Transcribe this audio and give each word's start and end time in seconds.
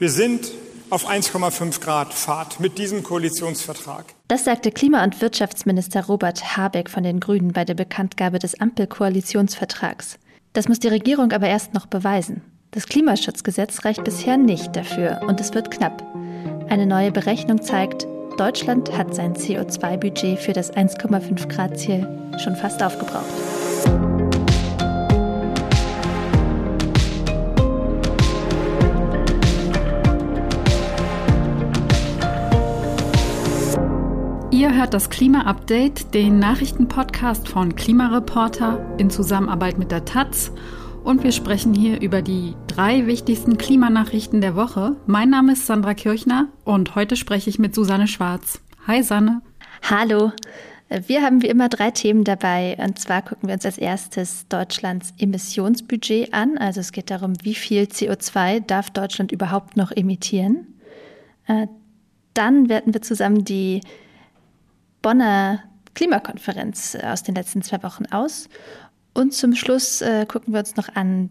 Wir 0.00 0.08
sind 0.08 0.50
auf 0.88 1.06
1,5 1.06 1.78
Grad 1.82 2.14
Fahrt 2.14 2.58
mit 2.58 2.78
diesem 2.78 3.02
Koalitionsvertrag. 3.02 4.06
Das 4.28 4.46
sagte 4.46 4.72
Klima- 4.72 5.04
und 5.04 5.20
Wirtschaftsminister 5.20 6.06
Robert 6.06 6.56
Habeck 6.56 6.88
von 6.88 7.02
den 7.02 7.20
Grünen 7.20 7.52
bei 7.52 7.66
der 7.66 7.74
Bekanntgabe 7.74 8.38
des 8.38 8.58
Ampelkoalitionsvertrags. 8.58 10.18
Das 10.54 10.68
muss 10.68 10.78
die 10.78 10.88
Regierung 10.88 11.32
aber 11.32 11.48
erst 11.48 11.74
noch 11.74 11.84
beweisen. 11.84 12.40
Das 12.70 12.86
Klimaschutzgesetz 12.86 13.84
reicht 13.84 14.02
bisher 14.02 14.38
nicht 14.38 14.74
dafür 14.74 15.20
und 15.28 15.38
es 15.38 15.52
wird 15.52 15.70
knapp. 15.70 16.02
Eine 16.70 16.86
neue 16.86 17.12
Berechnung 17.12 17.60
zeigt, 17.60 18.06
Deutschland 18.38 18.96
hat 18.96 19.14
sein 19.14 19.34
CO2-Budget 19.34 20.38
für 20.38 20.54
das 20.54 20.72
1,5 20.72 21.46
Grad-Ziel 21.46 22.08
schon 22.42 22.56
fast 22.56 22.82
aufgebraucht. 22.82 24.09
Ihr 34.60 34.76
hört 34.76 34.92
das 34.92 35.08
Klima-Update, 35.08 36.12
den 36.12 36.38
Nachrichtenpodcast 36.38 37.48
von 37.48 37.76
Klimareporter 37.76 38.94
in 38.98 39.08
Zusammenarbeit 39.08 39.78
mit 39.78 39.90
der 39.90 40.04
Taz 40.04 40.52
und 41.02 41.24
wir 41.24 41.32
sprechen 41.32 41.72
hier 41.72 41.98
über 42.02 42.20
die 42.20 42.54
drei 42.66 43.06
wichtigsten 43.06 43.56
Klimanachrichten 43.56 44.42
der 44.42 44.56
Woche. 44.56 44.96
Mein 45.06 45.30
Name 45.30 45.52
ist 45.52 45.66
Sandra 45.66 45.94
Kirchner 45.94 46.48
und 46.64 46.94
heute 46.94 47.16
spreche 47.16 47.48
ich 47.48 47.58
mit 47.58 47.74
Susanne 47.74 48.06
Schwarz. 48.06 48.60
Hi 48.86 49.02
Sanne. 49.02 49.40
Hallo. 49.88 50.30
Wir 51.06 51.22
haben 51.22 51.40
wie 51.40 51.48
immer 51.48 51.70
drei 51.70 51.90
Themen 51.90 52.24
dabei. 52.24 52.76
Und 52.84 52.98
zwar 52.98 53.22
gucken 53.22 53.48
wir 53.48 53.54
uns 53.54 53.64
als 53.64 53.78
erstes 53.78 54.46
Deutschlands 54.50 55.14
Emissionsbudget 55.18 56.34
an. 56.34 56.58
Also 56.58 56.80
es 56.80 56.92
geht 56.92 57.10
darum, 57.10 57.32
wie 57.44 57.54
viel 57.54 57.84
CO2 57.84 58.60
darf 58.60 58.90
Deutschland 58.90 59.32
überhaupt 59.32 59.78
noch 59.78 59.90
emittieren. 59.90 60.66
Äh, 61.46 61.66
dann 62.34 62.68
werten 62.68 62.92
wir 62.92 63.00
zusammen 63.00 63.42
die 63.42 63.80
Bonner 65.02 65.60
Klimakonferenz 65.94 66.96
aus 67.02 67.22
den 67.22 67.34
letzten 67.34 67.62
zwei 67.62 67.82
Wochen 67.82 68.06
aus. 68.06 68.48
Und 69.14 69.34
zum 69.34 69.54
Schluss 69.54 70.02
äh, 70.02 70.26
gucken 70.26 70.52
wir 70.52 70.60
uns 70.60 70.76
noch 70.76 70.94
an, 70.94 71.30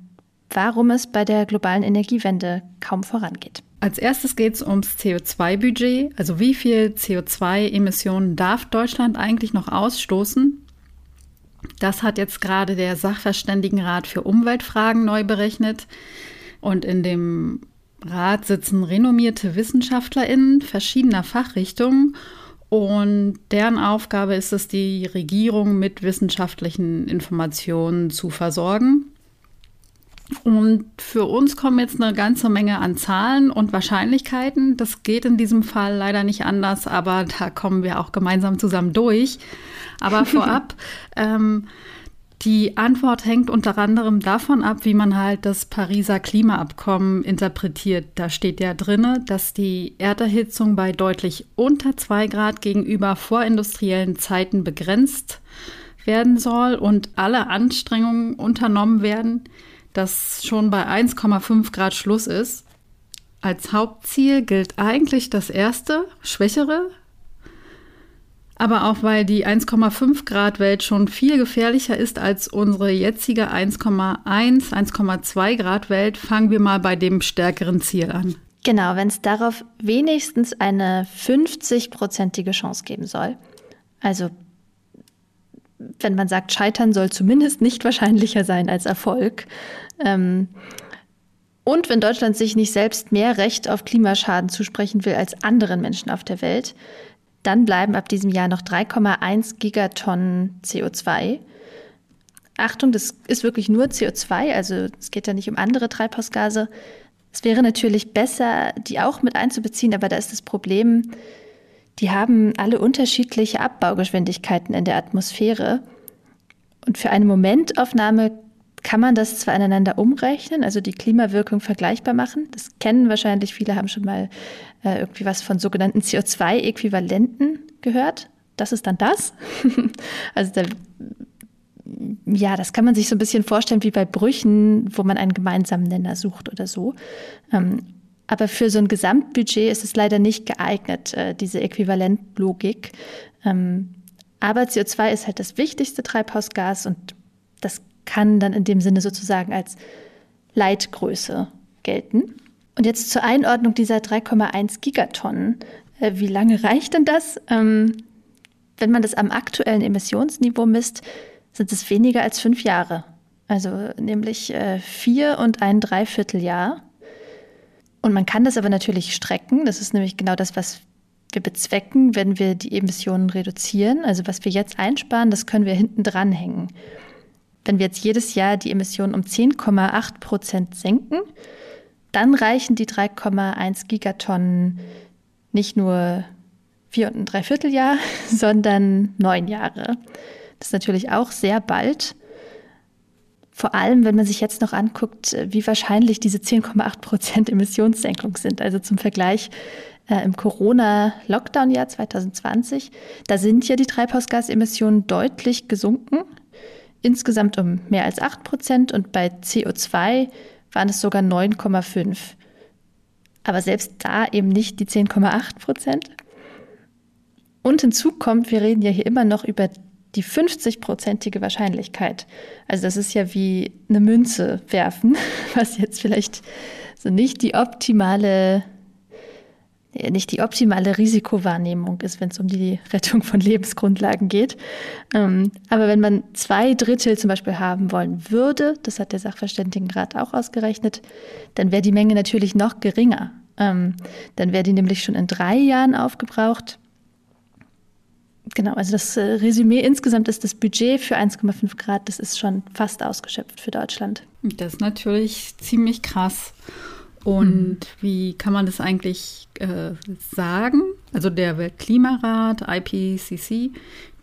warum 0.49 0.91
es 0.91 1.07
bei 1.07 1.25
der 1.25 1.45
globalen 1.45 1.83
Energiewende 1.83 2.63
kaum 2.79 3.03
vorangeht. 3.03 3.63
Als 3.79 3.97
erstes 3.97 4.35
geht 4.35 4.55
es 4.55 4.61
ums 4.61 4.97
CO2-Budget, 4.97 6.17
also 6.19 6.39
wie 6.39 6.53
viel 6.53 6.93
CO2-Emissionen 6.97 8.35
darf 8.35 8.65
Deutschland 8.65 9.17
eigentlich 9.17 9.53
noch 9.53 9.69
ausstoßen? 9.69 10.65
Das 11.79 12.03
hat 12.03 12.17
jetzt 12.17 12.41
gerade 12.41 12.75
der 12.75 12.97
Sachverständigenrat 12.97 14.07
für 14.07 14.21
Umweltfragen 14.23 15.05
neu 15.05 15.23
berechnet. 15.23 15.87
Und 16.59 16.83
in 16.83 17.03
dem 17.03 17.61
Rat 18.05 18.45
sitzen 18.45 18.83
renommierte 18.83 19.55
Wissenschaftlerinnen 19.55 20.61
verschiedener 20.61 21.23
Fachrichtungen 21.23 22.15
und 22.69 23.39
deren 23.49 23.79
Aufgabe 23.79 24.35
ist 24.35 24.53
es, 24.53 24.67
die 24.67 25.07
Regierung 25.07 25.79
mit 25.79 26.03
wissenschaftlichen 26.03 27.07
Informationen 27.07 28.11
zu 28.11 28.29
versorgen. 28.29 29.05
Und 30.43 30.85
für 30.99 31.25
uns 31.25 31.55
kommen 31.55 31.79
jetzt 31.79 31.99
eine 31.99 32.13
ganze 32.13 32.49
Menge 32.49 32.77
an 32.77 32.95
Zahlen 32.95 33.49
und 33.49 33.73
Wahrscheinlichkeiten. 33.73 34.77
Das 34.77 35.01
geht 35.01 35.25
in 35.25 35.37
diesem 35.37 35.63
Fall 35.63 35.95
leider 35.95 36.23
nicht 36.23 36.45
anders, 36.45 36.85
aber 36.85 37.25
da 37.39 37.49
kommen 37.49 37.81
wir 37.81 37.99
auch 37.99 38.11
gemeinsam 38.11 38.59
zusammen 38.59 38.93
durch. 38.93 39.39
Aber 39.99 40.25
vorab, 40.25 40.75
ähm, 41.15 41.67
die 42.41 42.77
Antwort 42.77 43.25
hängt 43.25 43.49
unter 43.49 43.77
anderem 43.77 44.21
davon 44.21 44.63
ab, 44.63 44.85
wie 44.85 44.93
man 44.93 45.17
halt 45.17 45.45
das 45.45 45.65
Pariser 45.65 46.21
Klimaabkommen 46.21 47.23
interpretiert. 47.23 48.07
Da 48.15 48.29
steht 48.29 48.61
ja 48.61 48.73
drin, 48.73 49.25
dass 49.25 49.53
die 49.53 49.95
Erderhitzung 49.97 50.77
bei 50.77 50.93
deutlich 50.93 51.45
unter 51.55 51.97
zwei 51.97 52.27
Grad 52.27 52.61
gegenüber 52.61 53.17
vorindustriellen 53.17 54.17
Zeiten 54.17 54.63
begrenzt 54.63 55.41
werden 56.05 56.37
soll 56.37 56.75
und 56.75 57.09
alle 57.17 57.47
Anstrengungen 57.47 58.35
unternommen 58.35 59.01
werden, 59.01 59.43
dass 59.91 60.45
schon 60.45 60.69
bei 60.69 60.87
1,5 60.87 61.73
Grad 61.73 61.93
Schluss 61.93 62.25
ist. 62.25 62.65
Als 63.41 63.73
Hauptziel 63.73 64.43
gilt 64.43 64.79
eigentlich 64.79 65.29
das 65.29 65.49
erste, 65.49 66.05
schwächere 66.21 66.89
aber 68.59 68.83
auch 68.89 69.01
weil 69.01 69.25
die 69.25 69.47
1,5 69.47 70.25
Grad 70.25 70.59
Welt 70.59 70.83
schon 70.83 71.07
viel 71.07 71.37
gefährlicher 71.37 71.97
ist 71.97 72.19
als 72.19 72.49
unsere 72.49 72.91
jetzige 72.91 73.51
1,1, 73.51 74.73
1,2 74.73 75.55
Grad 75.55 75.89
Welt, 75.89 76.17
fangen 76.17 76.51
wir 76.51 76.59
mal 76.59 76.79
bei 76.79 76.97
dem 76.97 77.21
stärkeren 77.21 77.81
Ziel 77.81 78.11
an. 78.11 78.35
Genau, 78.65 78.97
wenn 78.97 79.07
es 79.07 79.21
darauf 79.21 79.63
wenigstens 79.81 80.59
eine 80.59 81.07
50-prozentige 81.17 82.51
Chance 82.51 82.83
geben 82.83 83.07
soll. 83.07 83.37
Also 84.01 84.29
wenn 85.99 86.15
man 86.15 86.27
sagt, 86.27 86.51
Scheitern 86.51 86.91
soll 86.91 87.09
zumindest 87.09 87.61
nicht 87.61 87.85
wahrscheinlicher 87.85 88.43
sein 88.43 88.69
als 88.69 88.85
Erfolg. 88.85 89.47
Ähm, 90.03 90.49
und 91.63 91.87
wenn 91.87 92.01
Deutschland 92.01 92.35
sich 92.35 92.57
nicht 92.57 92.73
selbst 92.73 93.13
mehr 93.13 93.37
Recht 93.37 93.69
auf 93.69 93.85
Klimaschaden 93.85 94.49
zusprechen 94.49 95.05
will 95.05 95.15
als 95.15 95.41
anderen 95.43 95.79
Menschen 95.79 96.09
auf 96.09 96.25
der 96.25 96.41
Welt, 96.41 96.75
dann 97.49 97.65
bleiben 97.65 97.95
ab 97.95 98.07
diesem 98.09 98.29
Jahr 98.29 98.47
noch 98.47 98.61
3,1 98.61 99.57
Gigatonnen 99.57 100.59
CO2. 100.63 101.39
Achtung, 102.57 102.91
das 102.91 103.15
ist 103.27 103.41
wirklich 103.41 103.69
nur 103.69 103.85
CO2, 103.85 104.53
also 104.53 104.87
es 104.99 105.09
geht 105.09 105.25
ja 105.25 105.33
nicht 105.33 105.49
um 105.49 105.57
andere 105.57 105.89
Treibhausgase. 105.89 106.69
Es 107.33 107.43
wäre 107.43 107.63
natürlich 107.63 108.13
besser, 108.13 108.71
die 108.87 108.99
auch 108.99 109.23
mit 109.23 109.35
einzubeziehen, 109.35 109.95
aber 109.95 110.09
da 110.09 110.17
ist 110.17 110.31
das 110.31 110.43
Problem, 110.43 111.09
die 111.97 112.11
haben 112.11 112.53
alle 112.57 112.77
unterschiedliche 112.77 113.61
Abbaugeschwindigkeiten 113.61 114.75
in 114.75 114.85
der 114.85 114.97
Atmosphäre. 114.97 115.81
Und 116.85 116.99
für 116.99 117.09
eine 117.09 117.25
Momentaufnahme 117.25 118.31
kann 118.83 118.99
man 118.99 119.15
das 119.15 119.39
zwar 119.39 119.53
aneinander 119.53 119.97
umrechnen, 119.97 120.63
also 120.63 120.81
die 120.81 120.93
Klimawirkung 120.93 121.59
vergleichbar 121.59 122.13
machen. 122.13 122.47
Das 122.51 122.69
kennen 122.79 123.09
wahrscheinlich 123.09 123.53
viele, 123.53 123.75
haben 123.75 123.87
schon 123.87 124.03
mal 124.03 124.29
äh, 124.83 124.99
irgendwie 124.99 125.25
was 125.25 125.41
von 125.41 125.59
sogenannten 125.59 125.99
CO2-Äquivalenten 125.99 127.59
gehört. 127.81 128.29
Das 128.55 128.71
ist 128.71 128.87
dann 128.87 128.97
das. 128.97 129.33
also 130.35 130.51
da, 130.53 130.63
ja, 132.25 132.55
das 132.55 132.73
kann 132.73 132.85
man 132.85 132.95
sich 132.95 133.07
so 133.07 133.15
ein 133.15 133.19
bisschen 133.19 133.43
vorstellen 133.43 133.83
wie 133.83 133.91
bei 133.91 134.05
Brüchen, 134.05 134.95
wo 134.95 135.03
man 135.03 135.17
einen 135.17 135.33
gemeinsamen 135.33 135.83
Nenner 135.83 136.15
sucht 136.15 136.49
oder 136.49 136.67
so. 136.67 136.95
Ähm, 137.51 137.85
aber 138.27 138.47
für 138.47 138.69
so 138.69 138.77
ein 138.77 138.87
Gesamtbudget 138.87 139.71
ist 139.71 139.83
es 139.83 139.95
leider 139.95 140.19
nicht 140.19 140.45
geeignet, 140.45 141.13
äh, 141.15 141.33
diese 141.33 141.61
Äquivalentlogik. 141.61 142.91
Ähm, 143.43 143.95
aber 144.39 144.61
CO2 144.61 145.11
ist 145.11 145.25
halt 145.25 145.39
das 145.39 145.57
wichtigste 145.57 146.03
Treibhausgas 146.03 146.85
und 146.85 147.15
das 147.59 147.81
kann 148.05 148.39
dann 148.39 148.53
in 148.53 148.63
dem 148.63 148.81
Sinne 148.81 149.01
sozusagen 149.01 149.53
als 149.53 149.75
Leitgröße 150.53 151.47
gelten. 151.83 152.35
Und 152.77 152.85
jetzt 152.85 153.11
zur 153.11 153.23
Einordnung 153.23 153.73
dieser 153.73 153.97
3,1 153.97 154.79
Gigatonnen. 154.81 155.59
Äh, 155.99 156.13
wie 156.15 156.27
lange 156.27 156.63
reicht 156.63 156.93
denn 156.93 157.05
das? 157.05 157.39
Ähm, 157.49 157.97
wenn 158.77 158.91
man 158.91 159.01
das 159.01 159.13
am 159.13 159.31
aktuellen 159.31 159.81
Emissionsniveau 159.81 160.65
misst, 160.65 161.01
sind 161.51 161.71
es 161.71 161.89
weniger 161.89 162.21
als 162.21 162.39
fünf 162.39 162.63
Jahre. 162.63 163.03
Also 163.47 163.89
nämlich 163.99 164.53
äh, 164.53 164.79
vier 164.79 165.39
und 165.39 165.61
ein 165.61 165.81
Dreivierteljahr. 165.81 166.83
Und 168.01 168.13
man 168.13 168.25
kann 168.25 168.45
das 168.45 168.57
aber 168.57 168.69
natürlich 168.69 169.13
strecken. 169.13 169.65
Das 169.65 169.81
ist 169.81 169.93
nämlich 169.93 170.15
genau 170.15 170.35
das, 170.35 170.55
was 170.55 170.81
wir 171.33 171.41
bezwecken, 171.41 172.15
wenn 172.15 172.39
wir 172.39 172.55
die 172.55 172.77
Emissionen 172.77 173.29
reduzieren. 173.29 174.05
Also 174.05 174.23
was 174.25 174.45
wir 174.45 174.51
jetzt 174.51 174.79
einsparen, 174.79 175.31
das 175.31 175.45
können 175.45 175.65
wir 175.65 175.73
hinten 175.73 176.03
dranhängen. 176.03 176.67
Wenn 177.65 177.79
wir 177.79 177.87
jetzt 177.87 178.03
jedes 178.03 178.35
Jahr 178.35 178.57
die 178.57 178.71
Emissionen 178.71 179.13
um 179.13 179.21
10,8 179.21 180.19
Prozent 180.19 180.75
senken, 180.75 181.19
dann 182.11 182.33
reichen 182.33 182.75
die 182.75 182.87
3,1 182.87 183.87
Gigatonnen 183.87 184.79
nicht 185.51 185.77
nur 185.77 186.23
vier 186.89 187.07
und 187.07 187.17
ein 187.17 187.25
Dreivierteljahr, 187.25 187.97
sondern 188.27 189.13
neun 189.17 189.47
Jahre. 189.47 189.97
Das 190.59 190.69
ist 190.69 190.73
natürlich 190.73 191.11
auch 191.11 191.31
sehr 191.31 191.59
bald. 191.59 192.15
Vor 193.51 193.75
allem, 193.75 194.05
wenn 194.05 194.15
man 194.15 194.25
sich 194.25 194.39
jetzt 194.39 194.61
noch 194.61 194.71
anguckt, 194.71 195.35
wie 195.47 195.65
wahrscheinlich 195.67 196.19
diese 196.19 196.37
10,8 196.37 197.01
Prozent 197.01 197.49
Emissionssenkung 197.49 198.37
sind. 198.37 198.61
Also 198.61 198.79
zum 198.79 198.97
Vergleich 198.97 199.49
äh, 200.09 200.23
im 200.23 200.35
Corona-Lockdown-Jahr 200.35 201.89
2020, 201.89 202.91
da 203.27 203.37
sind 203.37 203.67
ja 203.67 203.75
die 203.75 203.85
Treibhausgasemissionen 203.85 205.07
deutlich 205.07 205.67
gesunken 205.67 206.19
insgesamt 207.01 207.57
um 207.57 207.81
mehr 207.89 208.05
als 208.05 208.19
8 208.19 208.43
Prozent 208.43 208.91
und 208.91 209.11
bei 209.11 209.27
CO2 209.27 210.29
waren 210.71 210.89
es 210.89 211.01
sogar 211.01 211.21
9,5. 211.21 212.17
Aber 213.43 213.61
selbst 213.61 213.93
da 213.99 214.25
eben 214.31 214.49
nicht 214.49 214.79
die 214.79 214.85
10,8 214.85 215.59
Prozent. 215.59 216.09
Und 217.61 217.81
hinzu 217.81 218.11
kommt, 218.11 218.51
wir 218.51 218.61
reden 218.61 218.81
ja 218.81 218.91
hier 218.91 219.05
immer 219.05 219.25
noch 219.25 219.43
über 219.43 219.69
die 220.15 220.23
50-prozentige 220.23 221.41
Wahrscheinlichkeit. 221.41 222.25
Also 222.67 222.83
das 222.83 222.97
ist 222.97 223.13
ja 223.13 223.33
wie 223.33 223.71
eine 223.89 223.99
Münze 223.99 224.61
werfen, 224.67 225.17
was 225.55 225.77
jetzt 225.77 226.01
vielleicht 226.01 226.41
so 226.97 227.09
nicht 227.09 227.41
die 227.41 227.53
optimale 227.53 228.63
nicht 229.93 230.31
die 230.31 230.41
optimale 230.41 230.97
Risikowahrnehmung 230.97 231.99
ist, 232.01 232.21
wenn 232.21 232.29
es 232.29 232.39
um 232.39 232.47
die 232.47 232.79
Rettung 232.93 233.23
von 233.23 233.39
Lebensgrundlagen 233.39 234.29
geht. 234.29 234.55
Ähm, 235.13 235.51
aber 235.69 235.87
wenn 235.87 235.99
man 235.99 236.23
zwei 236.33 236.75
Drittel 236.75 237.17
zum 237.17 237.27
Beispiel 237.27 237.57
haben 237.57 237.91
wollen 237.91 238.29
würde, 238.29 238.75
das 238.83 238.99
hat 238.99 239.11
der 239.11 239.19
Sachverständigenrat 239.19 240.15
auch 240.15 240.33
ausgerechnet, 240.33 241.01
dann 241.55 241.71
wäre 241.71 241.81
die 241.81 241.91
Menge 241.91 242.13
natürlich 242.13 242.53
noch 242.53 242.79
geringer. 242.79 243.31
Ähm, 243.57 243.95
dann 244.35 244.53
wäre 244.53 244.63
die 244.63 244.73
nämlich 244.73 245.03
schon 245.03 245.15
in 245.15 245.27
drei 245.27 245.55
Jahren 245.55 245.95
aufgebraucht. 245.95 246.77
Genau, 248.55 248.73
also 248.73 248.91
das 248.91 249.17
äh, 249.17 249.21
Resümee 249.21 249.79
insgesamt 249.79 250.27
ist 250.27 250.43
das 250.43 250.55
Budget 250.55 251.01
für 251.01 251.17
1,5 251.17 251.77
Grad, 251.77 252.07
das 252.07 252.19
ist 252.19 252.39
schon 252.39 252.63
fast 252.73 253.03
ausgeschöpft 253.03 253.59
für 253.59 253.71
Deutschland. 253.71 254.23
Das 254.41 254.73
ist 254.73 254.81
natürlich 254.81 255.55
ziemlich 255.57 256.01
krass. 256.01 256.53
Und 257.23 257.79
mhm. 257.79 258.01
wie 258.01 258.33
kann 258.33 258.53
man 258.53 258.65
das 258.65 258.79
eigentlich 258.79 259.47
äh, 259.55 259.91
sagen? 260.35 260.81
Also 261.13 261.29
der 261.29 261.57
Weltklimarat, 261.57 262.63
IPCC, 262.67 263.71